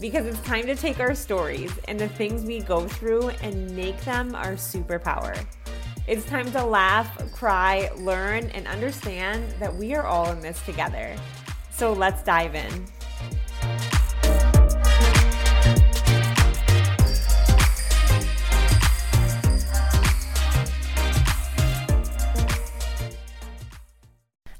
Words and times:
because 0.00 0.26
it's 0.26 0.40
time 0.40 0.66
to 0.66 0.74
take 0.74 1.00
our 1.00 1.14
stories 1.14 1.72
and 1.88 1.98
the 1.98 2.08
things 2.08 2.44
we 2.44 2.60
go 2.60 2.86
through 2.86 3.28
and 3.42 3.74
make 3.74 4.00
them 4.02 4.34
our 4.34 4.52
superpower. 4.52 5.42
It's 6.06 6.26
time 6.26 6.50
to 6.52 6.64
laugh, 6.64 7.32
cry, 7.32 7.90
learn, 7.96 8.50
and 8.50 8.66
understand 8.66 9.50
that 9.60 9.74
we 9.74 9.94
are 9.94 10.04
all 10.06 10.30
in 10.30 10.40
this 10.40 10.60
together. 10.66 11.16
So 11.70 11.92
let's 11.92 12.22
dive 12.22 12.54
in. 12.54 12.86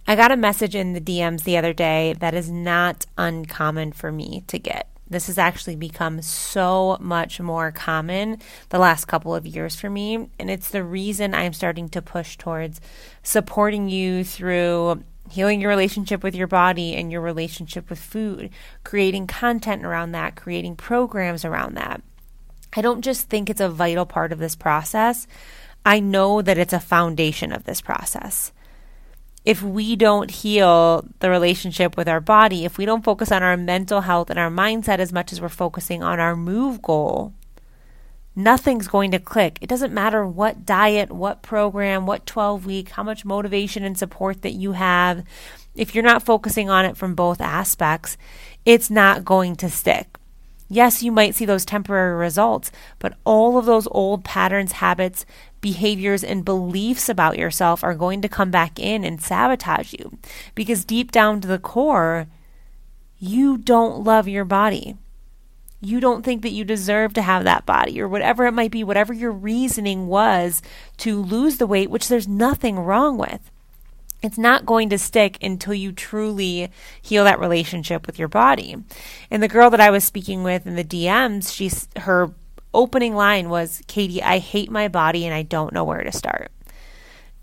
I 0.07 0.17
got 0.17 0.33
a 0.33 0.37
message 0.37 0.75
in 0.75 0.93
the 0.93 1.01
DMs 1.01 1.45
the 1.45 1.57
other 1.57 1.73
day 1.73 2.15
that 2.21 2.35
is 2.35 2.51
not 2.51 3.07
uncommon 3.17 3.93
for 3.93 4.13
me 4.13 4.45
to 4.49 4.59
get. 4.59 4.94
This 5.09 5.27
has 5.27 5.39
actually 5.39 5.77
become 5.77 6.23
so 6.23 6.97
much 7.01 7.41
more 7.41 7.71
common 7.71 8.39
the 8.71 8.79
last 8.79 9.05
couple 9.05 9.35
of 9.35 9.47
years 9.47 9.77
for 9.77 9.91
me. 9.91 10.29
And 10.39 10.51
it's 10.51 10.71
the 10.71 10.83
reason 10.83 11.35
I'm 11.35 11.53
starting 11.53 11.89
to 11.91 12.03
push 12.03 12.37
towards 12.37 12.81
supporting 13.23 13.89
you 13.89 14.25
through 14.25 15.03
healing 15.31 15.61
your 15.61 15.71
relationship 15.71 16.23
with 16.23 16.35
your 16.35 16.47
body 16.47 16.95
and 16.95 17.11
your 17.11 17.21
relationship 17.21 17.89
with 17.89 17.99
food, 17.99 18.51
creating 18.83 19.27
content 19.27 19.85
around 19.85 20.13
that, 20.13 20.37
creating 20.37 20.77
programs 20.77 21.45
around 21.45 21.75
that. 21.75 22.03
I 22.77 22.83
don't 22.83 23.03
just 23.03 23.29
think 23.29 23.49
it's 23.49 23.61
a 23.61 23.69
vital 23.69 24.05
part 24.05 24.33
of 24.33 24.39
this 24.39 24.57
process, 24.57 25.27
I 25.87 26.01
know 26.01 26.41
that 26.43 26.59
it's 26.59 26.73
a 26.73 26.81
foundation 26.81 27.53
of 27.53 27.65
this 27.65 27.81
process 27.81 28.53
if 29.45 29.63
we 29.63 29.95
don't 29.95 30.31
heal 30.31 31.05
the 31.19 31.29
relationship 31.29 31.97
with 31.97 32.09
our 32.09 32.21
body, 32.21 32.65
if 32.65 32.79
we 32.79 32.87
don't 32.87 33.05
focus 33.05 33.31
on 33.31 33.43
our 33.43 33.57
mental 33.57 34.03
health 34.03 34.31
and 34.31 34.39
our 34.39 34.51
mindset 34.51 34.99
as 34.99 35.13
much 35.13 35.33
as 35.33 35.41
we're 35.41 35.49
focusing 35.51 36.03
on 36.03 36.19
our 36.19 36.35
move 36.35 36.81
goal, 36.81 37.35
nothing's 38.35 38.89
going 38.89 39.11
to 39.11 39.19
click. 39.19 39.59
It 39.61 39.69
doesn't 39.69 39.93
matter 39.93 40.27
what 40.27 40.65
diet, 40.65 41.13
what 41.13 41.43
program, 41.43 42.07
what 42.07 42.25
12 42.27 42.65
week, 42.65 42.91
how 42.91 43.03
much 43.03 43.25
motivation 43.25 43.85
and 43.85 43.99
support 43.99 44.43
that 44.43 44.53
you 44.53 44.73
have. 44.73 45.25
If 45.75 45.95
you're 45.95 46.05
not 46.05 46.23
focusing 46.23 46.71
on 46.71 46.87
it 46.87 46.97
from 46.97 47.15
both 47.15 47.41
aspects, 47.41 48.17
it's 48.65 48.91
not 48.91 49.25
going 49.25 49.57
to 49.57 49.69
stick. 49.69 50.17
Yes, 50.69 51.03
you 51.03 51.13
might 51.13 51.35
see 51.35 51.45
those 51.45 51.65
temporary 51.65 52.17
results, 52.17 52.73
but 52.99 53.17
all 53.25 53.59
of 53.59 53.67
those 53.67 53.87
old 53.91 54.25
patterns, 54.25 54.73
habits, 54.73 55.27
behaviors 55.61 56.25
and 56.25 56.45
beliefs 56.45 57.09
about 57.09 57.39
yourself 57.39 57.83
are 57.83 57.95
going 57.95 58.21
to 58.23 58.29
come 58.29 58.51
back 58.51 58.79
in 58.79 59.05
and 59.05 59.21
sabotage 59.21 59.95
you 59.95 60.19
because 60.55 60.85
deep 60.85 61.11
down 61.11 61.41
to 61.41 61.49
the 61.49 61.59
core, 61.59 62.27
you 63.19 63.57
don't 63.57 64.05
love 64.05 64.29
your 64.29 64.45
body. 64.45 64.97
You 65.81 66.01
don't 66.01 66.23
think 66.23 66.43
that 66.43 66.53
you 66.53 66.65
deserve 66.65 67.13
to 67.15 67.23
have 67.23 67.45
that 67.45 67.67
body 67.67 68.01
or 68.01 68.09
whatever 68.09 68.47
it 68.47 68.53
might 68.53 68.71
be, 68.71 68.85
whatever 68.85 69.13
your 69.13 69.33
reasoning 69.33 70.07
was 70.07 70.63
to 70.99 71.23
lose 71.23 71.59
the 71.59 71.67
weight, 71.67 71.91
which 71.91 72.09
there's 72.09 72.29
nothing 72.29 72.79
wrong 72.79 73.19
with. 73.19 73.51
It's 74.25 74.39
not 74.39 74.65
going 74.65 74.89
to 74.89 74.97
stick 74.97 75.37
until 75.43 75.75
you 75.75 75.93
truly 75.93 76.71
heal 77.03 77.25
that 77.25 77.39
relationship 77.39 78.07
with 78.07 78.19
your 78.19 78.27
body. 78.27 78.75
And 79.31 79.43
the 79.43 79.49
girl 79.49 79.69
that 79.69 79.83
I 79.83 79.91
was 79.91 80.03
speaking 80.03 80.43
with 80.43 80.67
in 80.67 80.77
the 80.77 80.83
DMs, 80.83 81.55
she's 81.55 81.89
her 81.99 82.33
opening 82.73 83.15
line 83.15 83.51
was, 83.51 83.83
Katie, 83.87 84.23
I 84.23 84.39
hate 84.39 84.71
my 84.71 84.89
body 84.89 85.27
and 85.27 85.35
I 85.35 85.43
don't 85.43 85.75
know 85.75 85.85
where 85.85 86.03
to 86.03 86.11
start. 86.11 86.51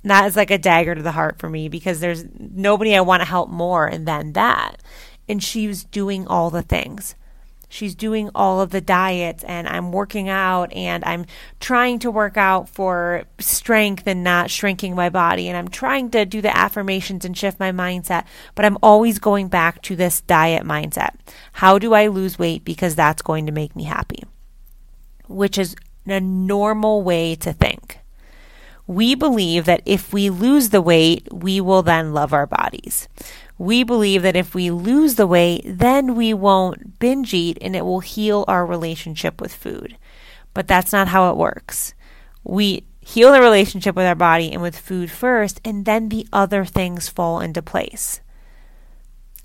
And 0.02 0.10
that 0.10 0.26
is 0.26 0.36
like 0.36 0.50
a 0.50 0.58
dagger 0.58 0.96
to 0.96 1.04
the 1.04 1.12
heart 1.12 1.38
for 1.38 1.48
me 1.48 1.70
because 1.70 2.00
there's 2.00 2.26
nobody 2.40 2.96
I 2.96 3.02
want 3.02 3.22
to 3.22 3.28
help 3.28 3.52
more 3.52 3.92
than 3.96 4.34
that. 4.34 4.78
And 5.30 5.44
she 5.44 5.68
was 5.68 5.84
doing 5.84 6.26
all 6.26 6.50
the 6.50 6.64
things. 6.64 7.14
She's 7.72 7.96
doing 7.96 8.30
all 8.36 8.62
of 8.62 8.70
the 8.70 8.82
diets, 8.82 9.44
and 9.46 9.68
I'm 9.68 9.92
working 9.92 10.30
out, 10.30 10.72
and 10.74 11.04
I'm 11.06 11.26
trying 11.60 11.98
to 12.00 12.12
work 12.12 12.38
out 12.38 12.70
for 12.70 13.24
strength 13.40 14.04
and 14.06 14.24
not 14.24 14.52
shrinking 14.52 14.94
my 14.94 15.10
body. 15.10 15.48
And 15.48 15.58
I'm 15.58 15.70
trying 15.70 16.12
to 16.12 16.26
do 16.26 16.42
the 16.42 16.56
affirmations 16.56 17.26
and 17.26 17.36
shift 17.36 17.60
my 17.60 17.72
mindset, 17.72 18.26
but 18.54 18.66
I'm 18.66 18.78
always 18.84 19.18
going 19.18 19.48
back 19.48 19.82
to 19.84 19.96
this 19.96 20.22
diet 20.22 20.64
mindset. 20.64 21.16
How 21.54 21.80
do 21.80 21.94
I 21.94 22.08
lose 22.08 22.38
weight? 22.38 22.64
Because 22.64 22.94
that's 22.94 23.24
going 23.24 23.48
to 23.48 23.52
make 23.52 23.76
me 23.76 23.86
happy 23.86 24.24
which 25.32 25.58
is 25.58 25.76
a 26.06 26.20
normal 26.20 27.04
way 27.04 27.36
to 27.36 27.54
think. 27.54 28.00
We 28.88 29.16
believe 29.16 29.66
that 29.66 29.82
if 29.86 30.12
we 30.12 30.30
lose 30.30 30.70
the 30.70 30.82
weight, 30.82 31.28
we 31.32 31.62
will 31.62 31.82
then 31.82 32.14
love 32.14 32.34
our 32.34 32.48
bodies. 32.48 33.08
We 33.62 33.84
believe 33.84 34.24
that 34.24 34.36
if 34.36 34.56
we 34.56 34.72
lose 34.72 35.16
the 35.16 35.28
weight, 35.28 35.62
then 35.64 36.16
we 36.16 36.34
won't 36.34 36.98
binge 36.98 37.32
eat 37.32 37.60
and 37.62 37.76
it 37.76 37.86
will 37.86 38.00
heal 38.00 38.44
our 38.48 38.66
relationship 38.66 39.40
with 39.40 39.54
food. 39.54 40.00
But 40.56 40.68
that's 40.68 40.92
not 40.92 41.10
how 41.10 41.30
it 41.30 41.38
works. 41.38 41.94
We 42.44 42.88
heal 43.02 43.32
the 43.32 43.40
relationship 43.40 43.96
with 43.96 44.08
our 44.08 44.16
body 44.16 44.52
and 44.52 44.64
with 44.64 44.76
food 44.76 45.12
first, 45.12 45.62
and 45.64 45.86
then 45.86 46.10
the 46.10 46.28
other 46.34 46.66
things 46.66 47.08
fall 47.08 47.40
into 47.40 47.62
place. 47.62 48.22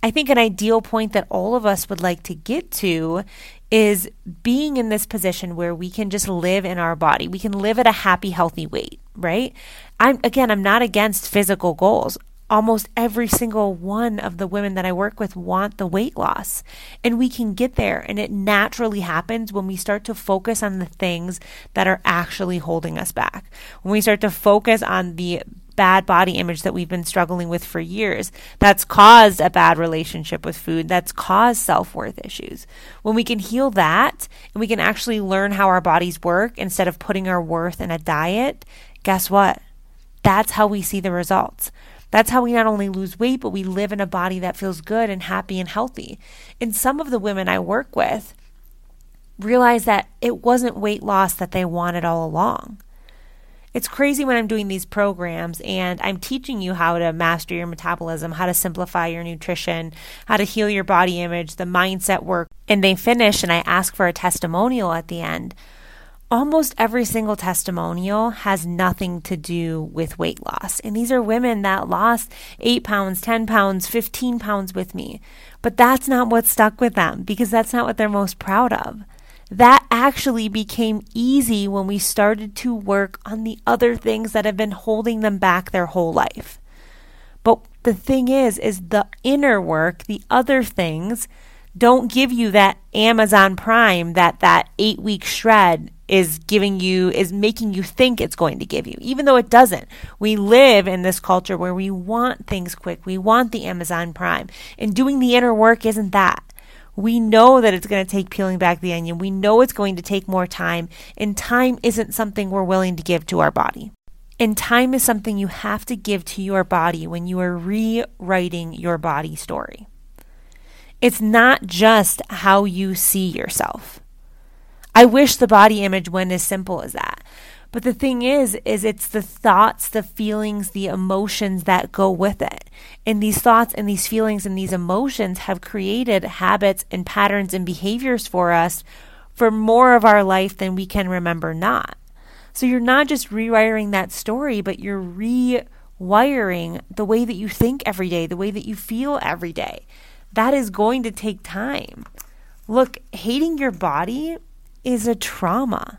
I 0.02 0.10
think 0.10 0.30
an 0.30 0.38
ideal 0.38 0.80
point 0.80 1.12
that 1.12 1.26
all 1.28 1.54
of 1.54 1.66
us 1.66 1.90
would 1.90 2.00
like 2.00 2.22
to 2.22 2.34
get 2.34 2.70
to 2.70 3.22
is 3.70 4.08
being 4.42 4.78
in 4.78 4.88
this 4.88 5.04
position 5.04 5.56
where 5.56 5.74
we 5.74 5.90
can 5.90 6.08
just 6.08 6.26
live 6.26 6.64
in 6.64 6.78
our 6.78 6.96
body. 6.96 7.28
We 7.28 7.38
can 7.38 7.52
live 7.52 7.78
at 7.78 7.86
a 7.86 7.92
happy, 7.92 8.30
healthy 8.30 8.66
weight, 8.66 8.98
right? 9.14 9.52
I'm 10.00 10.20
again, 10.24 10.50
I'm 10.50 10.62
not 10.62 10.80
against 10.80 11.28
physical 11.28 11.74
goals. 11.74 12.16
Almost 12.48 12.88
every 12.96 13.26
single 13.26 13.74
one 13.74 14.18
of 14.18 14.38
the 14.38 14.46
women 14.46 14.74
that 14.74 14.86
I 14.86 14.92
work 14.92 15.18
with 15.18 15.34
want 15.34 15.78
the 15.78 15.86
weight 15.86 16.16
loss. 16.16 16.62
And 17.02 17.18
we 17.18 17.28
can 17.28 17.54
get 17.54 17.74
there. 17.74 18.04
And 18.08 18.18
it 18.18 18.30
naturally 18.30 19.00
happens 19.00 19.52
when 19.52 19.66
we 19.66 19.76
start 19.76 20.04
to 20.04 20.14
focus 20.14 20.62
on 20.62 20.78
the 20.78 20.86
things 20.86 21.40
that 21.74 21.86
are 21.88 22.00
actually 22.04 22.58
holding 22.58 22.98
us 22.98 23.10
back. 23.10 23.50
When 23.82 23.92
we 23.92 24.00
start 24.00 24.20
to 24.20 24.30
focus 24.30 24.82
on 24.82 25.16
the 25.16 25.42
bad 25.76 26.06
body 26.06 26.32
image 26.32 26.62
that 26.62 26.74
we've 26.74 26.88
been 26.88 27.04
struggling 27.04 27.48
with 27.50 27.62
for 27.62 27.80
years 27.80 28.32
that's 28.58 28.84
caused 28.84 29.40
a 29.40 29.50
bad 29.50 29.78
relationship 29.78 30.44
with 30.44 30.56
food, 30.56 30.88
that's 30.88 31.12
caused 31.12 31.60
self 31.60 31.94
worth 31.94 32.18
issues. 32.24 32.66
When 33.02 33.14
we 33.14 33.24
can 33.24 33.38
heal 33.38 33.70
that 33.72 34.26
and 34.54 34.60
we 34.60 34.66
can 34.66 34.80
actually 34.80 35.20
learn 35.20 35.52
how 35.52 35.68
our 35.68 35.80
bodies 35.80 36.22
work 36.22 36.56
instead 36.56 36.88
of 36.88 36.98
putting 36.98 37.28
our 37.28 37.42
worth 37.42 37.80
in 37.80 37.90
a 37.90 37.98
diet, 37.98 38.64
guess 39.02 39.30
what? 39.30 39.60
That's 40.22 40.52
how 40.52 40.66
we 40.66 40.82
see 40.82 40.98
the 40.98 41.12
results. 41.12 41.70
That's 42.16 42.30
how 42.30 42.44
we 42.44 42.54
not 42.54 42.66
only 42.66 42.88
lose 42.88 43.18
weight, 43.18 43.40
but 43.40 43.50
we 43.50 43.62
live 43.62 43.92
in 43.92 44.00
a 44.00 44.06
body 44.06 44.38
that 44.38 44.56
feels 44.56 44.80
good 44.80 45.10
and 45.10 45.24
happy 45.24 45.60
and 45.60 45.68
healthy. 45.68 46.18
And 46.58 46.74
some 46.74 46.98
of 46.98 47.10
the 47.10 47.18
women 47.18 47.46
I 47.46 47.58
work 47.58 47.94
with 47.94 48.32
realize 49.38 49.84
that 49.84 50.08
it 50.22 50.42
wasn't 50.42 50.78
weight 50.78 51.02
loss 51.02 51.34
that 51.34 51.50
they 51.50 51.66
wanted 51.66 52.06
all 52.06 52.26
along. 52.26 52.80
It's 53.74 53.86
crazy 53.86 54.24
when 54.24 54.38
I'm 54.38 54.46
doing 54.46 54.68
these 54.68 54.86
programs 54.86 55.60
and 55.60 56.00
I'm 56.00 56.16
teaching 56.16 56.62
you 56.62 56.72
how 56.72 56.98
to 56.98 57.12
master 57.12 57.54
your 57.54 57.66
metabolism, 57.66 58.32
how 58.32 58.46
to 58.46 58.54
simplify 58.54 59.08
your 59.08 59.22
nutrition, 59.22 59.92
how 60.24 60.38
to 60.38 60.44
heal 60.44 60.70
your 60.70 60.84
body 60.84 61.20
image, 61.20 61.56
the 61.56 61.64
mindset 61.64 62.22
work, 62.22 62.48
and 62.66 62.82
they 62.82 62.94
finish 62.94 63.42
and 63.42 63.52
I 63.52 63.58
ask 63.66 63.94
for 63.94 64.06
a 64.06 64.14
testimonial 64.14 64.94
at 64.94 65.08
the 65.08 65.20
end. 65.20 65.54
Almost 66.28 66.74
every 66.76 67.04
single 67.04 67.36
testimonial 67.36 68.30
has 68.30 68.66
nothing 68.66 69.20
to 69.22 69.36
do 69.36 69.82
with 69.82 70.18
weight 70.18 70.44
loss. 70.44 70.80
And 70.80 70.96
these 70.96 71.12
are 71.12 71.22
women 71.22 71.62
that 71.62 71.88
lost 71.88 72.32
8 72.58 72.82
pounds, 72.82 73.20
10 73.20 73.46
pounds, 73.46 73.86
15 73.86 74.40
pounds 74.40 74.74
with 74.74 74.92
me. 74.92 75.20
But 75.62 75.76
that's 75.76 76.08
not 76.08 76.28
what 76.28 76.46
stuck 76.46 76.80
with 76.80 76.94
them 76.94 77.22
because 77.22 77.50
that's 77.50 77.72
not 77.72 77.86
what 77.86 77.96
they're 77.96 78.08
most 78.08 78.40
proud 78.40 78.72
of. 78.72 79.02
that 79.50 79.86
actually 79.90 80.48
became 80.48 81.02
easy 81.14 81.68
when 81.68 81.86
we 81.86 81.98
started 81.98 82.56
to 82.56 82.74
work 82.74 83.20
on 83.24 83.44
the 83.44 83.58
other 83.66 83.96
things 83.96 84.32
that 84.32 84.44
have 84.44 84.56
been 84.56 84.72
holding 84.72 85.20
them 85.20 85.38
back 85.38 85.70
their 85.70 85.86
whole 85.86 86.12
life. 86.12 86.58
But 87.44 87.60
the 87.84 87.94
thing 87.94 88.28
is, 88.28 88.58
is 88.58 88.88
the 88.88 89.06
inner 89.22 89.60
work, 89.60 90.04
the 90.04 90.20
other 90.28 90.64
things, 90.64 91.28
don't 91.76 92.10
give 92.10 92.32
you 92.32 92.50
that 92.52 92.78
Amazon 92.94 93.56
Prime 93.56 94.14
that 94.14 94.40
that 94.40 94.68
eight 94.78 94.98
week 94.98 95.24
shred 95.24 95.90
is 96.08 96.38
giving 96.40 96.80
you, 96.80 97.10
is 97.10 97.32
making 97.32 97.74
you 97.74 97.82
think 97.82 98.20
it's 98.20 98.36
going 98.36 98.58
to 98.60 98.66
give 98.66 98.86
you, 98.86 98.96
even 99.00 99.24
though 99.24 99.36
it 99.36 99.50
doesn't. 99.50 99.86
We 100.18 100.36
live 100.36 100.86
in 100.86 101.02
this 101.02 101.20
culture 101.20 101.58
where 101.58 101.74
we 101.74 101.90
want 101.90 102.46
things 102.46 102.74
quick. 102.74 103.04
We 103.04 103.18
want 103.18 103.52
the 103.52 103.64
Amazon 103.64 104.12
Prime. 104.12 104.48
And 104.78 104.94
doing 104.94 105.18
the 105.18 105.34
inner 105.34 105.52
work 105.52 105.84
isn't 105.84 106.10
that. 106.10 106.42
We 106.94 107.20
know 107.20 107.60
that 107.60 107.74
it's 107.74 107.86
going 107.86 108.04
to 108.04 108.10
take 108.10 108.30
peeling 108.30 108.58
back 108.58 108.80
the 108.80 108.94
onion. 108.94 109.18
We 109.18 109.30
know 109.30 109.60
it's 109.60 109.72
going 109.72 109.96
to 109.96 110.02
take 110.02 110.28
more 110.28 110.46
time, 110.46 110.88
and 111.18 111.36
time 111.36 111.78
isn't 111.82 112.14
something 112.14 112.50
we're 112.50 112.64
willing 112.64 112.96
to 112.96 113.02
give 113.02 113.26
to 113.26 113.40
our 113.40 113.50
body. 113.50 113.90
And 114.38 114.56
time 114.56 114.94
is 114.94 115.02
something 115.02 115.36
you 115.36 115.48
have 115.48 115.84
to 115.86 115.96
give 115.96 116.24
to 116.26 116.42
your 116.42 116.64
body 116.64 117.06
when 117.06 117.26
you 117.26 117.40
are 117.40 117.56
rewriting 117.56 118.72
your 118.72 118.96
body 118.96 119.34
story. 119.34 119.88
It's 121.00 121.20
not 121.20 121.66
just 121.66 122.22
how 122.30 122.64
you 122.64 122.94
see 122.94 123.28
yourself. 123.28 124.00
I 124.94 125.04
wish 125.04 125.36
the 125.36 125.46
body 125.46 125.84
image 125.84 126.08
went 126.08 126.32
as 126.32 126.42
simple 126.42 126.80
as 126.80 126.92
that. 126.92 127.22
But 127.70 127.82
the 127.82 127.92
thing 127.92 128.22
is, 128.22 128.56
is 128.64 128.84
it's 128.84 129.06
the 129.06 129.20
thoughts, 129.20 129.90
the 129.90 130.02
feelings, 130.02 130.70
the 130.70 130.86
emotions 130.86 131.64
that 131.64 131.92
go 131.92 132.10
with 132.10 132.40
it. 132.40 132.70
And 133.04 133.22
these 133.22 133.38
thoughts 133.38 133.74
and 133.74 133.86
these 133.86 134.06
feelings 134.06 134.46
and 134.46 134.56
these 134.56 134.72
emotions 134.72 135.40
have 135.40 135.60
created 135.60 136.24
habits 136.24 136.86
and 136.90 137.04
patterns 137.04 137.52
and 137.52 137.66
behaviors 137.66 138.26
for 138.26 138.52
us 138.52 138.82
for 139.34 139.50
more 139.50 139.94
of 139.94 140.06
our 140.06 140.24
life 140.24 140.56
than 140.56 140.74
we 140.74 140.86
can 140.86 141.10
remember 141.10 141.52
not. 141.52 141.96
So 142.54 142.64
you're 142.64 142.80
not 142.80 143.08
just 143.08 143.28
rewiring 143.28 143.90
that 143.90 144.12
story, 144.12 144.62
but 144.62 144.78
you're 144.78 145.02
rewiring 145.02 146.80
the 146.90 147.04
way 147.04 147.26
that 147.26 147.34
you 147.34 147.50
think 147.50 147.82
every 147.84 148.08
day, 148.08 148.26
the 148.26 148.38
way 148.38 148.50
that 148.50 148.66
you 148.66 148.74
feel 148.74 149.18
every 149.20 149.52
day. 149.52 149.84
That 150.36 150.52
is 150.52 150.68
going 150.68 151.02
to 151.04 151.10
take 151.10 151.42
time. 151.42 152.04
Look, 152.68 152.98
hating 153.12 153.56
your 153.56 153.70
body 153.70 154.36
is 154.84 155.08
a 155.08 155.14
trauma. 155.14 155.98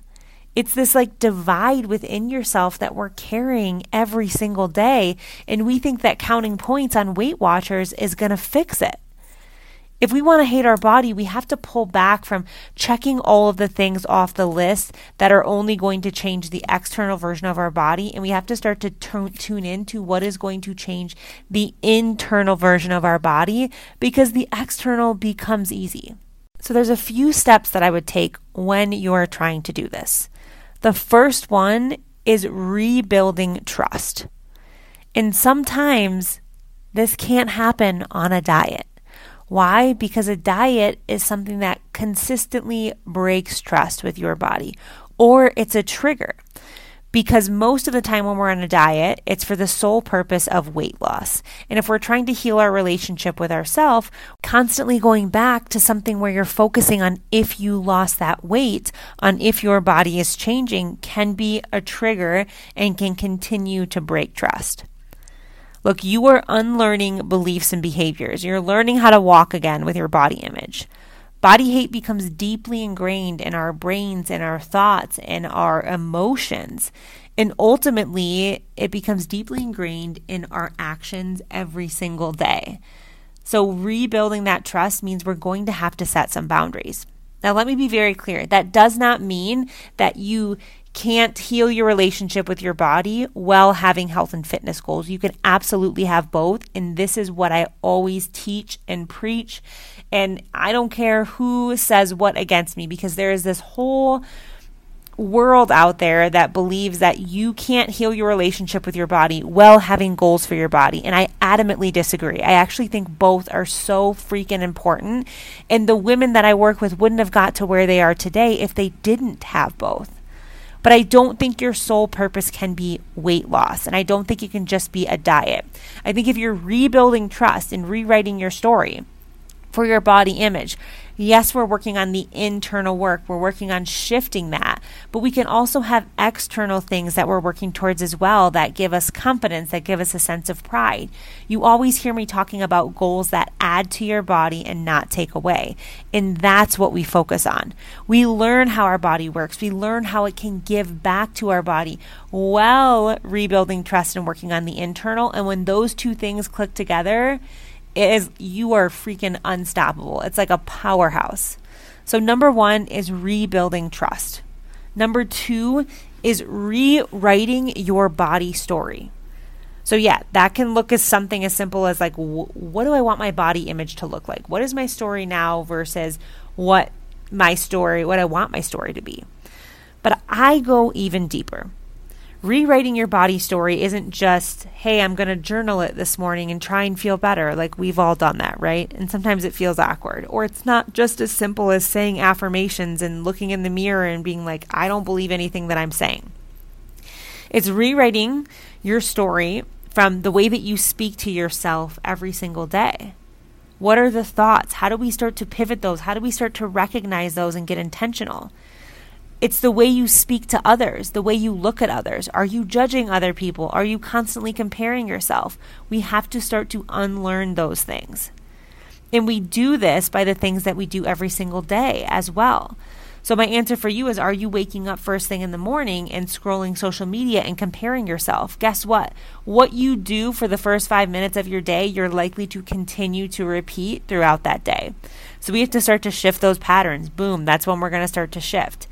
It's 0.56 0.76
this 0.76 0.94
like 0.94 1.18
divide 1.18 1.88
within 1.88 2.30
yourself 2.30 2.78
that 2.78 2.94
we're 2.94 3.10
carrying 3.10 3.82
every 3.92 4.28
single 4.28 4.68
day. 4.68 5.18
And 5.48 5.66
we 5.66 5.80
think 5.80 6.02
that 6.02 6.20
counting 6.20 6.56
points 6.56 6.96
on 6.96 7.16
Weight 7.16 7.40
Watchers 7.40 7.94
is 7.94 8.14
going 8.14 8.30
to 8.30 8.38
fix 8.38 8.80
it. 8.80 8.98
If 10.00 10.14
we 10.14 10.22
want 10.22 10.42
to 10.42 10.46
hate 10.46 10.66
our 10.66 10.78
body, 10.78 11.12
we 11.12 11.24
have 11.24 11.48
to 11.48 11.58
pull 11.58 11.88
back 11.88 12.24
from 12.24 12.46
checking 12.76 13.20
all 13.20 13.50
of 13.50 13.58
the 13.58 13.68
things 13.68 14.06
off 14.06 14.34
the 14.34 14.46
list 14.46 14.96
that 15.18 15.32
are 15.32 15.44
only 15.44 15.76
going 15.76 16.02
to 16.02 16.12
change 16.12 16.52
the 16.52 16.64
external 16.70 17.18
version 17.18 17.48
of 17.48 17.58
our 17.58 17.72
body. 17.72 18.14
And 18.14 18.22
we 18.22 18.30
have 18.30 18.46
to 18.48 18.56
start 18.56 18.80
to 18.82 18.92
t- 18.92 19.30
tune 19.30 19.66
into 19.66 20.04
what 20.04 20.22
is 20.22 20.38
going 20.38 20.62
to 20.62 20.76
change 20.76 21.16
the 21.50 21.74
internal 21.82 22.56
version 22.56 22.92
of 22.92 23.04
our 23.04 23.18
body 23.18 23.72
because 24.00 24.34
the 24.34 24.48
external 24.54 25.16
becomes 25.16 25.72
easy. 25.72 26.16
So, 26.60 26.74
there's 26.74 26.90
a 26.90 26.98
few 26.98 27.34
steps 27.34 27.70
that 27.70 27.84
I 27.84 27.92
would 27.92 28.08
take 28.08 28.38
when 28.54 28.92
you're 28.92 29.28
trying 29.28 29.62
to 29.64 29.74
do 29.74 29.88
this. 29.88 30.30
The 30.82 30.94
first 30.94 31.50
one 31.50 31.98
is 32.26 32.48
rebuilding 32.48 33.62
trust. 33.66 34.28
And 35.16 35.36
sometimes 35.36 36.42
this 36.94 37.16
can't 37.16 37.52
happen 37.52 38.06
on 38.12 38.32
a 38.32 38.42
diet. 38.42 38.86
Why? 39.48 39.94
Because 39.94 40.28
a 40.28 40.36
diet 40.36 41.00
is 41.08 41.24
something 41.24 41.60
that 41.60 41.82
consistently 41.94 42.94
breaks 43.06 43.62
trust 43.62 44.04
with 44.04 44.18
your 44.20 44.36
body, 44.36 44.76
or 45.18 45.52
it's 45.56 45.76
a 45.76 45.84
trigger 45.84 46.36
because 47.12 47.50
most 47.50 47.88
of 47.88 47.94
the 47.94 48.02
time 48.02 48.26
when 48.26 48.38
we're 48.38 48.52
on 48.52 48.60
a 48.60 48.68
diet, 48.68 49.22
it's 49.26 49.44
for 49.44 49.56
the 49.56 49.68
sole 49.68 50.02
purpose 50.02 50.48
of 50.48 50.76
weight 50.76 51.00
loss. 51.02 51.42
And 51.70 51.80
if 51.80 51.90
we're 51.90 52.00
trying 52.00 52.26
to 52.28 52.34
heal 52.34 52.60
our 52.60 52.72
relationship 52.72 53.40
with 53.40 53.52
ourselves, 53.52 54.12
constantly 54.44 55.00
going 55.00 55.30
back 55.30 55.70
to 55.70 55.80
something 55.80 56.20
where 56.20 56.32
you're 56.32 56.46
focusing 56.46 57.02
on 57.02 57.18
if 57.32 57.60
you 57.60 57.82
lost 57.82 58.20
that 58.20 58.44
weight, 58.44 58.92
on 59.20 59.40
if 59.42 59.64
your 59.64 59.82
body 59.82 60.20
is 60.20 60.36
changing, 60.36 60.98
can 60.98 61.34
be 61.34 61.62
a 61.72 61.82
trigger 61.82 62.46
and 62.76 62.98
can 62.98 63.16
continue 63.16 63.86
to 63.88 64.02
break 64.02 64.36
trust. 64.36 64.84
Look, 65.88 66.04
you 66.04 66.26
are 66.26 66.44
unlearning 66.50 67.30
beliefs 67.30 67.72
and 67.72 67.82
behaviors. 67.82 68.44
You're 68.44 68.60
learning 68.60 68.98
how 68.98 69.10
to 69.10 69.22
walk 69.22 69.54
again 69.54 69.86
with 69.86 69.96
your 69.96 70.10
body 70.10 70.36
image. 70.36 70.86
Body 71.40 71.72
hate 71.72 71.94
becomes 71.94 72.30
deeply 72.30 72.84
ingrained 72.84 73.40
in 73.40 73.54
our 73.54 73.72
brains 73.72 74.30
and 74.30 74.44
our 74.44 74.60
thoughts 74.60 75.18
and 75.20 75.48
our 75.48 75.82
emotions. 75.82 76.92
And 77.38 77.54
ultimately, 77.58 78.66
it 78.76 78.92
becomes 78.92 79.26
deeply 79.26 79.64
ingrained 79.64 80.20
in 80.28 80.46
our 80.52 80.74
actions 80.78 81.42
every 81.50 81.88
single 81.88 82.34
day. 82.34 82.82
So, 83.46 83.72
rebuilding 83.72 84.44
that 84.44 84.66
trust 84.66 85.04
means 85.04 85.24
we're 85.24 85.36
going 85.36 85.66
to 85.68 85.72
have 85.72 85.96
to 85.98 86.06
set 86.06 86.32
some 86.32 86.48
boundaries. 86.48 87.06
Now, 87.42 87.54
let 87.54 87.66
me 87.66 87.76
be 87.76 87.88
very 87.88 88.14
clear 88.14 88.46
that 88.48 88.74
does 88.74 88.98
not 88.98 89.22
mean 89.22 89.70
that 89.96 90.18
you 90.18 90.58
can't 90.98 91.38
heal 91.38 91.70
your 91.70 91.86
relationship 91.86 92.50
with 92.50 92.60
your 92.60 92.74
body 92.74 93.26
while 93.34 93.74
having 93.74 94.08
health 94.08 94.34
and 94.34 94.48
fitness 94.48 94.82
goals. 94.82 95.10
You 95.10 95.20
can 95.20 95.36
absolutely 95.44 96.06
have 96.06 96.32
both. 96.32 96.64
And 96.74 96.98
this 96.98 97.20
is 97.20 97.30
what 97.30 97.52
I 97.52 97.68
always 97.84 98.30
teach 98.34 98.80
and 98.88 99.08
preach. 99.08 99.62
And 100.12 100.42
I 100.56 100.72
don't 100.72 100.90
care 100.90 101.26
who 101.26 101.78
says 101.78 102.16
what 102.16 102.36
against 102.36 102.76
me 102.78 102.88
because 102.88 103.16
there 103.16 103.32
is 103.32 103.44
this 103.44 103.60
whole 103.60 104.24
world 105.18 105.72
out 105.72 106.00
there 106.00 106.32
that 106.32 106.52
believes 106.52 106.98
that 106.98 107.20
you 107.20 107.54
can't 107.54 107.92
heal 107.92 108.12
your 108.12 108.28
relationship 108.28 108.88
with 108.88 108.96
your 108.96 109.06
body 109.06 109.44
while 109.44 109.78
having 109.78 110.16
goals 110.16 110.48
for 110.48 110.56
your 110.56 110.68
body. 110.68 111.06
And 111.06 111.14
I 111.14 111.28
adamantly 111.40 111.94
disagree. 111.94 112.42
I 112.42 112.54
actually 112.54 112.88
think 112.88 113.08
both 113.08 113.48
are 113.54 113.68
so 113.68 114.16
freaking 114.16 114.62
important. 114.62 115.28
And 115.70 115.88
the 115.88 115.96
women 115.96 116.34
that 116.34 116.44
I 116.44 116.56
work 116.56 116.82
with 116.82 116.98
wouldn't 116.98 117.20
have 117.20 117.30
got 117.30 117.54
to 117.56 117.68
where 117.68 117.86
they 117.86 118.02
are 118.02 118.16
today 118.16 118.54
if 118.60 118.74
they 118.74 118.90
didn't 119.04 119.44
have 119.44 119.78
both. 119.78 120.17
But 120.84 120.94
I 120.94 121.02
don't 121.02 121.40
think 121.40 121.62
your 121.62 121.74
sole 121.74 122.08
purpose 122.08 122.50
can 122.50 122.74
be 122.74 123.02
weight 123.16 123.50
loss. 123.50 123.88
And 123.88 123.96
I 123.96 124.04
don't 124.04 124.28
think 124.28 124.42
it 124.44 124.52
can 124.52 124.66
just 124.66 124.92
be 124.92 125.06
a 125.06 125.18
diet. 125.18 125.66
I 126.06 126.14
think 126.14 126.28
if 126.28 126.38
you're 126.38 126.54
rebuilding 126.54 127.30
trust 127.30 127.74
and 127.74 127.90
rewriting 127.90 128.40
your 128.40 128.52
story 128.52 129.04
for 129.72 129.86
your 129.86 130.02
body 130.02 130.34
image, 130.34 130.78
Yes, 131.20 131.56
we're 131.56 131.66
working 131.66 131.98
on 131.98 132.12
the 132.12 132.28
internal 132.32 132.96
work. 132.96 133.24
We're 133.28 133.40
working 133.40 133.72
on 133.72 133.86
shifting 133.86 134.52
that. 134.52 134.84
But 135.12 135.20
we 135.20 135.32
can 135.32 135.48
also 135.48 135.80
have 135.80 136.06
external 136.20 136.80
things 136.80 137.16
that 137.16 137.28
we're 137.28 137.40
working 137.40 137.72
towards 137.72 138.04
as 138.04 138.20
well 138.20 138.52
that 138.52 138.76
give 138.76 138.94
us 138.94 139.10
confidence, 139.10 139.72
that 139.72 139.84
give 139.84 140.00
us 140.00 140.14
a 140.14 140.20
sense 140.20 140.48
of 140.48 140.64
pride. 140.64 141.10
You 141.48 141.64
always 141.64 142.04
hear 142.04 142.14
me 142.14 142.28
talking 142.28 142.62
about 142.62 142.96
goals 142.96 143.32
that 143.32 143.52
add 143.60 143.90
to 143.92 144.06
your 144.06 144.22
body 144.22 144.64
and 144.64 144.86
not 144.86 145.10
take 145.10 145.34
away. 145.34 145.76
And 146.14 146.38
that's 146.38 146.78
what 146.78 146.94
we 146.94 147.02
focus 147.02 147.48
on. 147.48 147.74
We 148.06 148.28
learn 148.28 148.68
how 148.70 148.86
our 148.86 149.00
body 149.00 149.28
works, 149.28 149.60
we 149.60 149.72
learn 149.72 150.06
how 150.06 150.26
it 150.26 150.36
can 150.36 150.60
give 150.60 151.02
back 151.02 151.34
to 151.36 151.50
our 151.50 151.64
body 151.64 151.98
while 152.30 153.18
rebuilding 153.24 153.84
trust 153.84 154.16
and 154.16 154.28
working 154.28 154.52
on 154.52 154.66
the 154.66 154.78
internal. 154.78 155.32
And 155.32 155.48
when 155.48 155.66
those 155.66 155.96
two 155.96 156.14
things 156.14 156.48
click 156.48 156.76
together, 156.76 157.40
it 157.98 158.14
is 158.14 158.30
you 158.38 158.74
are 158.74 158.90
freaking 158.90 159.40
unstoppable. 159.44 160.22
It's 160.22 160.38
like 160.38 160.52
a 160.52 160.60
powerhouse. 160.60 161.58
So 162.06 162.20
number 162.20 162.52
1 162.52 162.88
is 162.88 163.12
rebuilding 163.12 163.90
trust. 163.90 164.44
Number 164.96 165.26
2 165.26 165.88
is 166.22 166.44
rewriting 166.44 167.76
your 167.76 168.08
body 168.08 168.54
story. 168.54 169.12
So 169.84 169.96
yeah, 169.96 170.22
that 170.34 170.54
can 170.54 170.76
look 170.76 170.92
as 170.92 171.02
something 171.02 171.44
as 171.44 171.56
simple 171.56 171.88
as 171.88 172.00
like 172.00 172.14
wh- 172.14 172.56
what 172.56 172.84
do 172.84 172.94
I 172.94 173.02
want 173.02 173.18
my 173.18 173.32
body 173.32 173.64
image 173.64 173.96
to 173.96 174.06
look 174.06 174.28
like? 174.28 174.48
What 174.48 174.62
is 174.62 174.76
my 174.76 174.86
story 174.86 175.26
now 175.26 175.64
versus 175.64 176.20
what 176.56 176.92
my 177.32 177.56
story, 177.56 178.06
what 178.06 178.20
I 178.20 178.26
want 178.26 178.52
my 178.52 178.62
story 178.62 178.94
to 178.94 179.02
be. 179.02 179.24
But 180.04 180.22
I 180.30 180.60
go 180.60 180.92
even 180.94 181.28
deeper 181.28 181.72
rewriting 182.42 182.96
your 182.96 183.08
body 183.08 183.40
story 183.40 183.82
isn't 183.82 184.12
just, 184.12 184.66
hey, 184.66 185.02
I'm 185.02 185.16
going 185.16 185.28
to 185.28 185.36
journal 185.36 185.82
it 185.82 185.96
this 185.96 186.18
morning 186.18 186.52
and 186.52 186.62
try 186.62 186.84
and 186.84 187.00
feel 187.00 187.18
better. 187.18 187.56
Like 187.56 187.78
we've 187.78 188.00
all 188.00 188.16
done 188.16 188.38
that, 188.38 188.60
right? 188.60 188.92
And 188.94 189.10
sometimes 189.10 189.44
it 189.44 189.54
feels 189.54 189.80
awkward. 189.80 190.26
Or 190.30 190.44
it's 190.44 190.66
not 190.66 190.94
just 190.94 191.20
as 191.20 191.32
simple 191.32 191.72
as 191.72 191.86
saying 191.86 192.20
affirmations 192.20 193.02
and 193.02 193.24
looking 193.24 193.52
in 193.52 193.64
the 193.64 193.70
mirror 193.70 194.06
and 194.06 194.24
being 194.24 194.46
like, 194.46 194.66
I 194.72 194.88
don't 194.88 195.04
believe 195.04 195.32
anything 195.32 195.68
that 195.68 195.78
I'm 195.78 195.92
saying. 195.92 196.32
It's 197.50 197.70
rewriting 197.70 198.48
your 198.84 199.02
story 199.02 199.64
from 199.90 200.22
the 200.22 200.32
way 200.32 200.48
that 200.48 200.60
you 200.60 200.78
speak 200.78 201.18
to 201.18 201.32
yourself 201.32 201.98
every 202.06 202.32
single 202.32 202.68
day. 202.68 203.14
What 203.80 203.98
are 203.98 204.10
the 204.10 204.24
thoughts? 204.24 204.74
How 204.74 204.90
do 204.90 204.98
we 204.98 205.12
start 205.12 205.36
to 205.38 205.46
pivot 205.46 205.82
those? 205.82 206.02
How 206.02 206.14
do 206.14 206.20
we 206.20 206.32
start 206.32 206.54
to 206.56 206.68
recognize 206.68 207.36
those 207.36 207.56
and 207.56 207.68
get 207.68 207.78
intentional? 207.78 208.52
It's 209.40 209.60
the 209.60 209.70
way 209.70 209.86
you 209.86 210.08
speak 210.08 210.48
to 210.48 210.62
others, 210.66 211.12
the 211.12 211.22
way 211.22 211.36
you 211.36 211.52
look 211.52 211.80
at 211.80 211.92
others. 211.92 212.28
Are 212.30 212.46
you 212.46 212.66
judging 212.66 213.10
other 213.10 213.36
people? 213.36 213.70
Are 213.72 213.86
you 213.86 214.00
constantly 214.00 214.52
comparing 214.52 215.08
yourself? 215.08 215.60
We 215.92 216.00
have 216.00 216.28
to 216.32 216.42
start 216.42 216.72
to 216.72 216.86
unlearn 216.90 217.54
those 217.54 217.84
things. 217.84 218.32
And 219.14 219.28
we 219.28 219.40
do 219.40 219.78
this 219.78 220.10
by 220.10 220.24
the 220.24 220.34
things 220.34 220.64
that 220.64 220.76
we 220.76 220.88
do 220.88 221.06
every 221.06 221.30
single 221.30 221.62
day 221.62 222.04
as 222.10 222.32
well. 222.32 222.78
So, 223.22 223.36
my 223.36 223.46
answer 223.46 223.76
for 223.76 223.90
you 223.90 224.08
is 224.08 224.18
Are 224.18 224.34
you 224.34 224.50
waking 224.50 224.88
up 224.88 225.00
first 225.00 225.28
thing 225.28 225.42
in 225.42 225.52
the 225.52 225.58
morning 225.58 226.10
and 226.12 226.28
scrolling 226.28 226.78
social 226.78 227.06
media 227.06 227.42
and 227.42 227.58
comparing 227.58 228.08
yourself? 228.08 228.58
Guess 228.58 228.86
what? 228.86 229.14
What 229.44 229.74
you 229.74 229.98
do 229.98 230.32
for 230.32 230.48
the 230.48 230.58
first 230.58 230.88
five 230.88 231.10
minutes 231.10 231.36
of 231.36 231.48
your 231.48 231.62
day, 231.62 231.86
you're 231.86 232.10
likely 232.10 232.48
to 232.48 232.62
continue 232.62 233.28
to 233.30 233.46
repeat 233.46 234.04
throughout 234.08 234.44
that 234.44 234.64
day. 234.64 234.94
So, 235.42 235.52
we 235.52 235.60
have 235.60 235.72
to 235.72 235.82
start 235.82 236.04
to 236.04 236.12
shift 236.12 236.40
those 236.40 236.58
patterns. 236.58 237.10
Boom, 237.10 237.44
that's 237.44 237.68
when 237.68 237.82
we're 237.82 237.90
going 237.90 238.04
to 238.04 238.08
start 238.08 238.32
to 238.32 238.40
shift. 238.40 238.88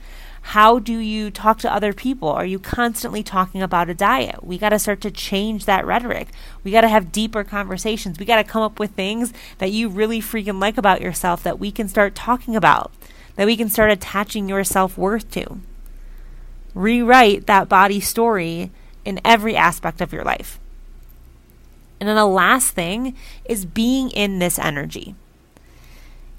How 0.50 0.80
do 0.80 0.98
you 0.98 1.32
talk 1.32 1.60
to 1.60 1.74
other 1.74 1.92
people? 1.92 2.30
Are 2.30 2.46
you 2.46 2.60
constantly 2.60 3.24
talking 3.24 3.62
about 3.62 3.90
a 3.90 3.94
diet? 3.94 4.44
We 4.44 4.58
got 4.58 4.70
to 4.70 4.80
start 4.80 5.02
to 5.02 5.12
change 5.12 5.66
that 5.66 5.86
rhetoric. 5.86 6.30
We 6.64 6.72
got 6.72 6.82
to 6.82 6.88
have 6.88 7.12
deeper 7.12 7.44
conversations. 7.44 8.20
We 8.20 8.26
got 8.26 8.38
to 8.38 8.44
come 8.44 8.62
up 8.62 8.80
with 8.80 8.92
things 8.92 9.34
that 9.58 9.72
you 9.72 9.90
really 9.90 10.22
freaking 10.22 10.62
like 10.62 10.78
about 10.78 11.02
yourself 11.02 11.44
that 11.44 11.60
we 11.60 11.72
can 11.72 11.88
start 11.88 12.16
talking 12.16 12.56
about 12.56 12.92
that 13.36 13.46
we 13.46 13.58
can 13.58 13.70
start 13.70 13.92
attaching 13.92 14.50
your 14.50 14.64
self 14.64 14.98
worth 14.98 15.30
to. 15.32 15.60
Rewrite 16.74 17.48
that 17.48 17.70
body 17.70 18.00
story 18.00 18.72
in 19.04 19.20
every 19.24 19.56
aspect 19.56 20.02
of 20.02 20.12
your 20.12 20.24
life. 20.24 20.60
And 22.00 22.10
then 22.10 22.16
the 22.16 22.26
last 22.26 22.72
thing 22.72 23.16
is 23.46 23.66
being 23.66 24.10
in 24.10 24.40
this 24.40 24.60
energy. 24.60 25.16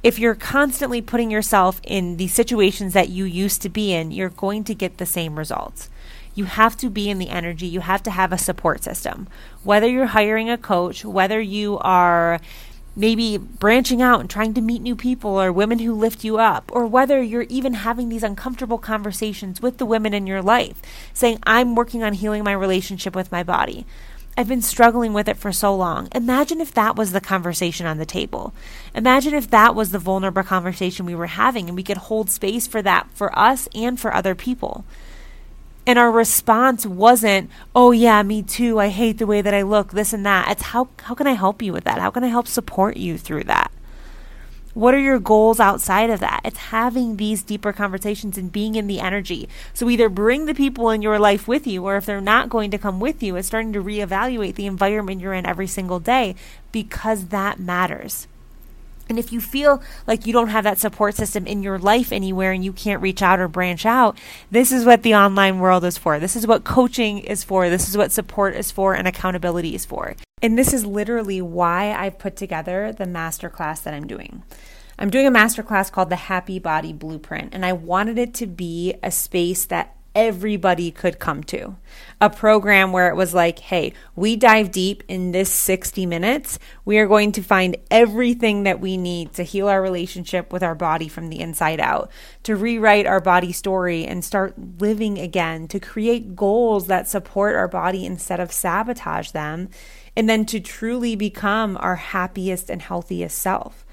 If 0.06 0.20
you're 0.20 0.36
constantly 0.36 1.02
putting 1.02 1.32
yourself 1.32 1.80
in 1.82 2.16
the 2.16 2.28
situations 2.28 2.92
that 2.92 3.08
you 3.08 3.24
used 3.24 3.60
to 3.62 3.68
be 3.68 3.92
in, 3.92 4.12
you're 4.12 4.28
going 4.28 4.62
to 4.62 4.72
get 4.72 4.98
the 4.98 5.04
same 5.04 5.36
results. 5.36 5.90
You 6.36 6.44
have 6.44 6.76
to 6.76 6.90
be 6.90 7.10
in 7.10 7.18
the 7.18 7.28
energy. 7.28 7.66
You 7.66 7.80
have 7.80 8.04
to 8.04 8.12
have 8.12 8.32
a 8.32 8.38
support 8.38 8.84
system. 8.84 9.26
Whether 9.64 9.88
you're 9.88 10.06
hiring 10.06 10.48
a 10.48 10.56
coach, 10.56 11.04
whether 11.04 11.40
you 11.40 11.78
are 11.78 12.40
maybe 12.94 13.36
branching 13.36 14.00
out 14.00 14.20
and 14.20 14.30
trying 14.30 14.54
to 14.54 14.60
meet 14.60 14.80
new 14.80 14.94
people 14.94 15.42
or 15.42 15.50
women 15.50 15.80
who 15.80 15.92
lift 15.92 16.22
you 16.22 16.38
up, 16.38 16.70
or 16.72 16.86
whether 16.86 17.20
you're 17.20 17.42
even 17.48 17.74
having 17.74 18.08
these 18.08 18.22
uncomfortable 18.22 18.78
conversations 18.78 19.60
with 19.60 19.78
the 19.78 19.84
women 19.84 20.14
in 20.14 20.24
your 20.24 20.40
life, 20.40 20.80
saying, 21.14 21.40
I'm 21.42 21.74
working 21.74 22.04
on 22.04 22.12
healing 22.12 22.44
my 22.44 22.52
relationship 22.52 23.16
with 23.16 23.32
my 23.32 23.42
body. 23.42 23.84
I've 24.36 24.48
been 24.48 24.60
struggling 24.60 25.14
with 25.14 25.28
it 25.28 25.38
for 25.38 25.50
so 25.50 25.74
long. 25.74 26.08
Imagine 26.14 26.60
if 26.60 26.74
that 26.74 26.94
was 26.94 27.12
the 27.12 27.22
conversation 27.22 27.86
on 27.86 27.96
the 27.96 28.04
table. 28.04 28.52
Imagine 28.94 29.32
if 29.32 29.48
that 29.50 29.74
was 29.74 29.92
the 29.92 29.98
vulnerable 29.98 30.42
conversation 30.42 31.06
we 31.06 31.14
were 31.14 31.26
having 31.26 31.68
and 31.68 31.76
we 31.76 31.82
could 31.82 31.96
hold 31.96 32.28
space 32.28 32.66
for 32.66 32.82
that 32.82 33.08
for 33.14 33.36
us 33.38 33.66
and 33.74 33.98
for 33.98 34.12
other 34.12 34.34
people. 34.34 34.84
And 35.86 35.98
our 35.98 36.10
response 36.10 36.84
wasn't, 36.84 37.48
oh, 37.74 37.92
yeah, 37.92 38.22
me 38.24 38.42
too. 38.42 38.78
I 38.78 38.88
hate 38.88 39.18
the 39.18 39.26
way 39.26 39.40
that 39.40 39.54
I 39.54 39.62
look, 39.62 39.92
this 39.92 40.12
and 40.12 40.26
that. 40.26 40.50
It's 40.50 40.62
how, 40.62 40.88
how 41.04 41.14
can 41.14 41.28
I 41.28 41.32
help 41.32 41.62
you 41.62 41.72
with 41.72 41.84
that? 41.84 42.00
How 42.00 42.10
can 42.10 42.24
I 42.24 42.28
help 42.28 42.48
support 42.48 42.96
you 42.96 43.16
through 43.16 43.44
that? 43.44 43.70
What 44.76 44.92
are 44.92 45.00
your 45.00 45.18
goals 45.18 45.58
outside 45.58 46.10
of 46.10 46.20
that? 46.20 46.42
It's 46.44 46.58
having 46.58 47.16
these 47.16 47.42
deeper 47.42 47.72
conversations 47.72 48.36
and 48.36 48.52
being 48.52 48.74
in 48.74 48.88
the 48.88 49.00
energy. 49.00 49.48
So 49.72 49.88
either 49.88 50.10
bring 50.10 50.44
the 50.44 50.54
people 50.54 50.90
in 50.90 51.00
your 51.00 51.18
life 51.18 51.48
with 51.48 51.66
you, 51.66 51.86
or 51.86 51.96
if 51.96 52.04
they're 52.04 52.20
not 52.20 52.50
going 52.50 52.70
to 52.72 52.76
come 52.76 53.00
with 53.00 53.22
you, 53.22 53.36
it's 53.36 53.46
starting 53.46 53.72
to 53.72 53.82
reevaluate 53.82 54.54
the 54.54 54.66
environment 54.66 55.22
you're 55.22 55.32
in 55.32 55.46
every 55.46 55.66
single 55.66 55.98
day 55.98 56.34
because 56.72 57.28
that 57.28 57.58
matters. 57.58 58.28
And 59.08 59.18
if 59.18 59.32
you 59.32 59.40
feel 59.40 59.82
like 60.06 60.26
you 60.26 60.34
don't 60.34 60.48
have 60.48 60.64
that 60.64 60.78
support 60.78 61.14
system 61.14 61.46
in 61.46 61.62
your 61.62 61.78
life 61.78 62.12
anywhere 62.12 62.52
and 62.52 62.62
you 62.62 62.74
can't 62.74 63.00
reach 63.00 63.22
out 63.22 63.40
or 63.40 63.48
branch 63.48 63.86
out, 63.86 64.18
this 64.50 64.72
is 64.72 64.84
what 64.84 65.02
the 65.02 65.14
online 65.14 65.58
world 65.58 65.84
is 65.84 65.96
for. 65.96 66.20
This 66.20 66.36
is 66.36 66.46
what 66.46 66.64
coaching 66.64 67.20
is 67.20 67.42
for. 67.42 67.70
This 67.70 67.88
is 67.88 67.96
what 67.96 68.12
support 68.12 68.54
is 68.54 68.70
for 68.70 68.92
and 68.92 69.08
accountability 69.08 69.74
is 69.74 69.86
for. 69.86 70.16
And 70.42 70.58
this 70.58 70.74
is 70.74 70.84
literally 70.84 71.40
why 71.40 71.94
I've 71.94 72.18
put 72.18 72.36
together 72.36 72.92
the 72.92 73.06
masterclass 73.06 73.82
that 73.84 73.94
I'm 73.94 74.06
doing. 74.06 74.42
I'm 74.98 75.08
doing 75.08 75.26
a 75.26 75.30
masterclass 75.30 75.90
called 75.90 76.10
the 76.10 76.16
Happy 76.16 76.58
Body 76.58 76.92
Blueprint, 76.92 77.54
and 77.54 77.64
I 77.64 77.72
wanted 77.72 78.18
it 78.18 78.34
to 78.34 78.46
be 78.46 78.96
a 79.02 79.10
space 79.10 79.64
that 79.64 79.96
everybody 80.14 80.90
could 80.90 81.18
come 81.18 81.42
to. 81.44 81.76
A 82.20 82.28
program 82.28 82.92
where 82.92 83.08
it 83.08 83.16
was 83.16 83.32
like, 83.32 83.60
hey, 83.60 83.94
we 84.14 84.36
dive 84.36 84.70
deep 84.72 85.02
in 85.08 85.32
this 85.32 85.50
60 85.50 86.04
minutes. 86.04 86.58
We 86.84 86.98
are 86.98 87.06
going 87.06 87.32
to 87.32 87.42
find 87.42 87.78
everything 87.90 88.64
that 88.64 88.80
we 88.80 88.98
need 88.98 89.32
to 89.34 89.42
heal 89.42 89.68
our 89.68 89.80
relationship 89.80 90.52
with 90.52 90.62
our 90.62 90.74
body 90.74 91.08
from 91.08 91.30
the 91.30 91.40
inside 91.40 91.80
out, 91.80 92.10
to 92.42 92.56
rewrite 92.56 93.06
our 93.06 93.20
body 93.20 93.52
story 93.52 94.04
and 94.04 94.22
start 94.22 94.54
living 94.80 95.18
again, 95.18 95.66
to 95.68 95.80
create 95.80 96.36
goals 96.36 96.88
that 96.88 97.08
support 97.08 97.54
our 97.54 97.68
body 97.68 98.04
instead 98.04 98.38
of 98.38 98.52
sabotage 98.52 99.30
them, 99.30 99.70
and 100.16 100.28
then 100.28 100.46
to 100.46 100.60
truly 100.60 101.14
become 101.14 101.76
our 101.80 101.96
happiest 101.96 102.70
and 102.70 102.82
healthiest 102.82 103.38
self. 103.38 103.84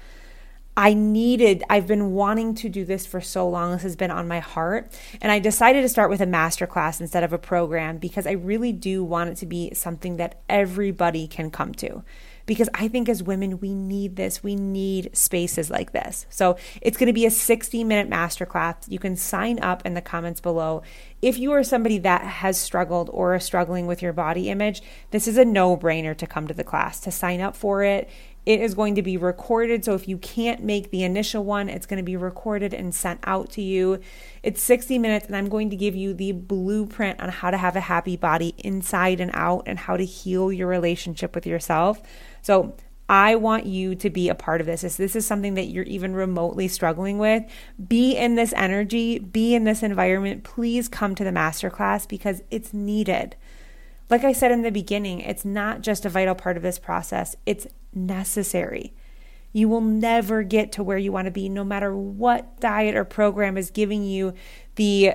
I 0.76 0.92
needed, 0.92 1.62
I've 1.70 1.86
been 1.86 2.14
wanting 2.14 2.54
to 2.56 2.68
do 2.68 2.84
this 2.84 3.06
for 3.06 3.20
so 3.20 3.48
long. 3.48 3.70
This 3.72 3.82
has 3.82 3.94
been 3.94 4.10
on 4.10 4.26
my 4.26 4.40
heart. 4.40 4.92
And 5.22 5.30
I 5.30 5.38
decided 5.38 5.82
to 5.82 5.88
start 5.88 6.10
with 6.10 6.20
a 6.20 6.26
masterclass 6.26 7.00
instead 7.00 7.22
of 7.22 7.32
a 7.32 7.38
program 7.38 7.98
because 7.98 8.26
I 8.26 8.32
really 8.32 8.72
do 8.72 9.04
want 9.04 9.30
it 9.30 9.36
to 9.36 9.46
be 9.46 9.72
something 9.74 10.16
that 10.16 10.42
everybody 10.48 11.28
can 11.28 11.50
come 11.50 11.74
to. 11.74 12.02
Because 12.46 12.68
I 12.74 12.88
think 12.88 13.08
as 13.08 13.22
women, 13.22 13.60
we 13.60 13.74
need 13.74 14.16
this. 14.16 14.42
We 14.42 14.54
need 14.54 15.16
spaces 15.16 15.70
like 15.70 15.92
this. 15.92 16.26
So 16.28 16.56
it's 16.82 16.96
going 16.96 17.06
to 17.06 17.12
be 17.12 17.26
a 17.26 17.30
60 17.30 17.84
minute 17.84 18.10
masterclass. 18.10 18.88
You 18.88 18.98
can 18.98 19.16
sign 19.16 19.58
up 19.60 19.84
in 19.86 19.94
the 19.94 20.00
comments 20.00 20.40
below. 20.40 20.82
If 21.22 21.38
you 21.38 21.52
are 21.52 21.64
somebody 21.64 21.98
that 21.98 22.22
has 22.22 22.58
struggled 22.58 23.08
or 23.12 23.34
are 23.34 23.40
struggling 23.40 23.86
with 23.86 24.02
your 24.02 24.12
body 24.12 24.50
image, 24.50 24.82
this 25.10 25.26
is 25.26 25.38
a 25.38 25.44
no 25.44 25.76
brainer 25.76 26.16
to 26.16 26.26
come 26.26 26.46
to 26.48 26.54
the 26.54 26.64
class, 26.64 27.00
to 27.00 27.10
sign 27.10 27.40
up 27.40 27.56
for 27.56 27.82
it. 27.82 28.10
It 28.46 28.60
is 28.60 28.74
going 28.74 28.94
to 28.96 29.02
be 29.02 29.16
recorded. 29.16 29.84
So 29.84 29.94
if 29.94 30.06
you 30.06 30.18
can't 30.18 30.62
make 30.62 30.90
the 30.90 31.02
initial 31.02 31.44
one, 31.44 31.70
it's 31.70 31.86
going 31.86 31.96
to 31.96 32.04
be 32.04 32.16
recorded 32.16 32.74
and 32.74 32.94
sent 32.94 33.20
out 33.24 33.50
to 33.52 33.62
you. 33.62 34.00
It's 34.42 34.62
60 34.62 34.98
minutes, 34.98 35.26
and 35.26 35.34
I'm 35.34 35.48
going 35.48 35.70
to 35.70 35.76
give 35.76 35.96
you 35.96 36.12
the 36.12 36.32
blueprint 36.32 37.20
on 37.20 37.30
how 37.30 37.50
to 37.50 37.56
have 37.56 37.74
a 37.74 37.80
happy 37.80 38.16
body 38.16 38.54
inside 38.58 39.20
and 39.20 39.30
out 39.32 39.62
and 39.64 39.78
how 39.78 39.96
to 39.96 40.04
heal 40.04 40.52
your 40.52 40.68
relationship 40.68 41.34
with 41.34 41.46
yourself. 41.46 42.02
So 42.44 42.76
I 43.08 43.36
want 43.36 43.64
you 43.64 43.94
to 43.94 44.10
be 44.10 44.28
a 44.28 44.34
part 44.34 44.60
of 44.60 44.66
this. 44.66 44.84
If 44.84 44.98
this 44.98 45.16
is 45.16 45.26
something 45.26 45.54
that 45.54 45.68
you're 45.68 45.84
even 45.84 46.14
remotely 46.14 46.68
struggling 46.68 47.16
with, 47.16 47.42
be 47.88 48.16
in 48.16 48.34
this 48.34 48.52
energy, 48.52 49.18
be 49.18 49.54
in 49.54 49.64
this 49.64 49.82
environment. 49.82 50.44
Please 50.44 50.86
come 50.86 51.14
to 51.14 51.24
the 51.24 51.30
masterclass 51.30 52.06
because 52.06 52.42
it's 52.50 52.74
needed. 52.74 53.34
Like 54.10 54.24
I 54.24 54.32
said 54.32 54.52
in 54.52 54.60
the 54.60 54.70
beginning, 54.70 55.20
it's 55.20 55.46
not 55.46 55.80
just 55.80 56.04
a 56.04 56.10
vital 56.10 56.34
part 56.34 56.58
of 56.58 56.62
this 56.62 56.78
process, 56.78 57.34
it's 57.46 57.66
necessary. 57.94 58.92
You 59.54 59.68
will 59.68 59.80
never 59.80 60.42
get 60.42 60.70
to 60.72 60.82
where 60.82 60.98
you 60.98 61.12
want 61.12 61.24
to 61.24 61.30
be, 61.30 61.48
no 61.48 61.64
matter 61.64 61.96
what 61.96 62.60
diet 62.60 62.94
or 62.94 63.04
program 63.04 63.56
is 63.56 63.70
giving 63.70 64.04
you 64.04 64.34
the 64.74 65.14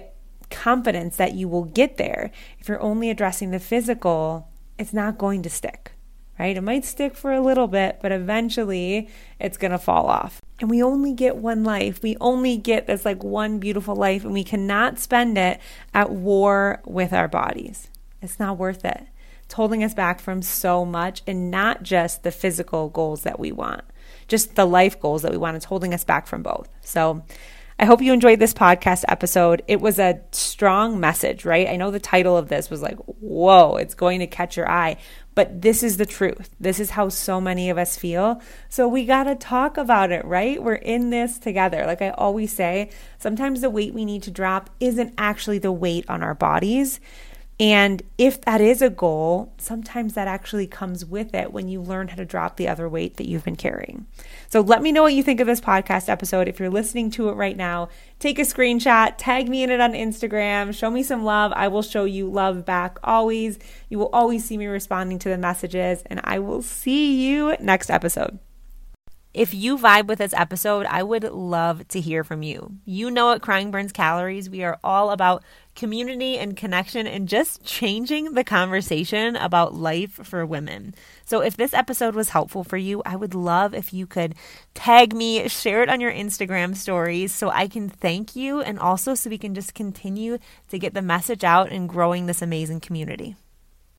confidence 0.49 1.17
that 1.17 1.35
you 1.35 1.47
will 1.47 1.65
get 1.65 1.97
there. 1.97 2.31
If 2.57 2.67
you're 2.67 2.81
only 2.81 3.11
addressing 3.11 3.51
the 3.51 3.59
physical, 3.59 4.47
it's 4.79 4.93
not 4.93 5.19
going 5.19 5.43
to 5.43 5.49
stick, 5.49 5.91
right? 6.39 6.55
It 6.55 6.61
might 6.61 6.85
stick 6.85 7.15
for 7.15 7.33
a 7.33 7.41
little 7.41 7.67
bit, 7.67 7.99
but 8.01 8.11
eventually 8.11 9.09
it's 9.39 9.57
going 9.57 9.71
to 9.71 9.77
fall 9.77 10.07
off. 10.07 10.41
And 10.59 10.69
we 10.69 10.81
only 10.81 11.13
get 11.13 11.35
one 11.35 11.63
life. 11.63 12.01
We 12.01 12.17
only 12.19 12.57
get 12.57 12.87
this 12.87 13.05
like 13.05 13.23
one 13.23 13.59
beautiful 13.59 13.95
life, 13.95 14.23
and 14.23 14.33
we 14.33 14.43
cannot 14.43 14.97
spend 14.99 15.37
it 15.37 15.59
at 15.93 16.11
war 16.11 16.81
with 16.85 17.13
our 17.13 17.27
bodies. 17.27 17.89
It's 18.21 18.39
not 18.39 18.57
worth 18.57 18.83
it. 18.85 19.07
It's 19.43 19.53
holding 19.53 19.83
us 19.83 19.93
back 19.93 20.19
from 20.19 20.41
so 20.41 20.85
much 20.85 21.23
and 21.25 21.49
not 21.49 21.83
just 21.83 22.23
the 22.23 22.31
physical 22.31 22.89
goals 22.89 23.23
that 23.23 23.39
we 23.39 23.51
want, 23.51 23.83
just 24.27 24.55
the 24.55 24.65
life 24.65 24.99
goals 24.99 25.23
that 25.23 25.31
we 25.31 25.37
want. 25.37 25.57
It's 25.57 25.65
holding 25.65 25.93
us 25.93 26.03
back 26.03 26.27
from 26.27 26.43
both. 26.43 26.69
So, 26.81 27.23
I 27.81 27.85
hope 27.85 28.01
you 28.01 28.11
enjoyed 28.11 28.39
this 28.39 28.53
podcast 28.53 29.05
episode. 29.07 29.63
It 29.65 29.79
was 29.79 29.99
a 29.99 30.19
strong 30.31 30.99
message, 30.99 31.45
right? 31.45 31.69
I 31.69 31.77
know 31.77 31.91
the 31.91 31.99
title 31.99 32.35
of 32.35 32.49
this 32.49 32.69
was 32.69 32.81
like, 32.81 32.97
whoa, 32.97 33.77
it's 33.77 33.93
going 33.93 34.19
to 34.19 34.27
catch 34.27 34.57
your 34.57 34.69
eye, 34.69 34.97
but 35.33 35.61
this 35.61 35.81
is 35.81 35.95
the 35.95 36.05
truth. 36.05 36.49
This 36.59 36.81
is 36.81 36.89
how 36.89 37.07
so 37.07 37.39
many 37.39 37.69
of 37.69 37.77
us 37.77 37.95
feel. 37.95 38.41
So 38.67 38.89
we 38.89 39.05
got 39.05 39.23
to 39.23 39.35
talk 39.35 39.77
about 39.77 40.11
it, 40.11 40.25
right? 40.25 40.61
We're 40.61 40.73
in 40.73 41.09
this 41.09 41.39
together. 41.39 41.85
Like 41.85 42.01
I 42.01 42.09
always 42.09 42.51
say, 42.51 42.89
sometimes 43.17 43.61
the 43.61 43.69
weight 43.69 43.93
we 43.93 44.03
need 44.03 44.23
to 44.23 44.31
drop 44.31 44.69
isn't 44.81 45.13
actually 45.17 45.59
the 45.59 45.71
weight 45.71 46.03
on 46.09 46.21
our 46.21 46.35
bodies. 46.35 46.99
And 47.61 48.01
if 48.17 48.39
that 48.41 48.61
is 48.61 48.81
a 48.81 48.89
goal, 48.89 49.51
sometimes 49.57 50.13
that 50.13 50.29
actually 50.29 50.65
comes 50.65 51.03
with 51.03 51.35
it 51.35 51.51
when 51.51 51.67
you 51.67 51.81
learn 51.81 52.07
how 52.07 52.15
to 52.15 52.23
drop 52.23 52.55
the 52.55 52.69
other 52.69 52.87
weight 52.87 53.17
that 53.17 53.27
you've 53.27 53.43
been 53.43 53.57
carrying. 53.57 54.07
So 54.47 54.61
let 54.61 54.81
me 54.81 54.93
know 54.93 55.03
what 55.03 55.13
you 55.13 55.23
think 55.23 55.41
of 55.41 55.47
this 55.47 55.59
podcast 55.59 56.07
episode. 56.07 56.47
If 56.47 56.57
you're 56.57 56.69
listening 56.69 57.11
to 57.11 57.27
it 57.27 57.33
right 57.33 57.57
now, 57.57 57.89
take 58.17 58.39
a 58.39 58.43
screenshot, 58.43 59.15
tag 59.17 59.49
me 59.49 59.61
in 59.61 59.71
it 59.71 59.81
on 59.81 59.91
Instagram, 59.91 60.73
show 60.73 60.89
me 60.89 61.03
some 61.03 61.25
love. 61.25 61.51
I 61.53 61.67
will 61.67 61.81
show 61.81 62.05
you 62.05 62.31
love 62.31 62.63
back 62.63 62.97
always. 63.03 63.59
You 63.89 63.99
will 63.99 64.09
always 64.13 64.45
see 64.45 64.57
me 64.57 64.67
responding 64.67 65.19
to 65.19 65.29
the 65.29 65.37
messages, 65.37 66.01
and 66.05 66.21
I 66.23 66.39
will 66.39 66.61
see 66.61 67.27
you 67.27 67.57
next 67.59 67.89
episode. 67.89 68.39
If 69.31 69.53
you 69.53 69.77
vibe 69.77 70.07
with 70.07 70.17
this 70.17 70.33
episode, 70.33 70.87
I 70.87 71.03
would 71.03 71.23
love 71.23 71.87
to 71.89 72.01
hear 72.01 72.23
from 72.23 72.41
you. 72.41 72.77
You 72.85 73.11
know, 73.11 73.31
at 73.31 73.43
Crying 73.43 73.69
Burns 73.69 73.91
Calories, 73.91 74.49
we 74.49 74.63
are 74.63 74.79
all 74.83 75.11
about 75.11 75.43
community 75.79 76.37
and 76.37 76.57
connection 76.57 77.07
and 77.07 77.29
just 77.29 77.63
changing 77.63 78.33
the 78.33 78.43
conversation 78.43 79.37
about 79.37 79.73
life 79.73 80.19
for 80.23 80.45
women. 80.45 80.93
So, 81.23 81.41
if 81.41 81.55
this 81.55 81.73
episode 81.73 82.15
was 82.15 82.29
helpful 82.29 82.65
for 82.65 82.75
you, 82.75 83.01
I 83.05 83.15
would 83.15 83.33
love 83.33 83.73
if 83.73 83.93
you 83.93 84.05
could 84.05 84.35
tag 84.73 85.15
me, 85.15 85.47
share 85.47 85.81
it 85.81 85.89
on 85.89 86.01
your 86.01 86.11
Instagram 86.11 86.75
stories 86.75 87.33
so 87.33 87.49
I 87.49 87.69
can 87.69 87.87
thank 87.87 88.35
you 88.35 88.59
and 88.59 88.77
also 88.77 89.15
so 89.15 89.29
we 89.29 89.37
can 89.37 89.55
just 89.55 89.73
continue 89.73 90.37
to 90.67 90.77
get 90.77 90.93
the 90.93 91.01
message 91.01 91.45
out 91.45 91.71
and 91.71 91.87
growing 91.87 92.25
this 92.25 92.41
amazing 92.41 92.81
community. 92.81 93.37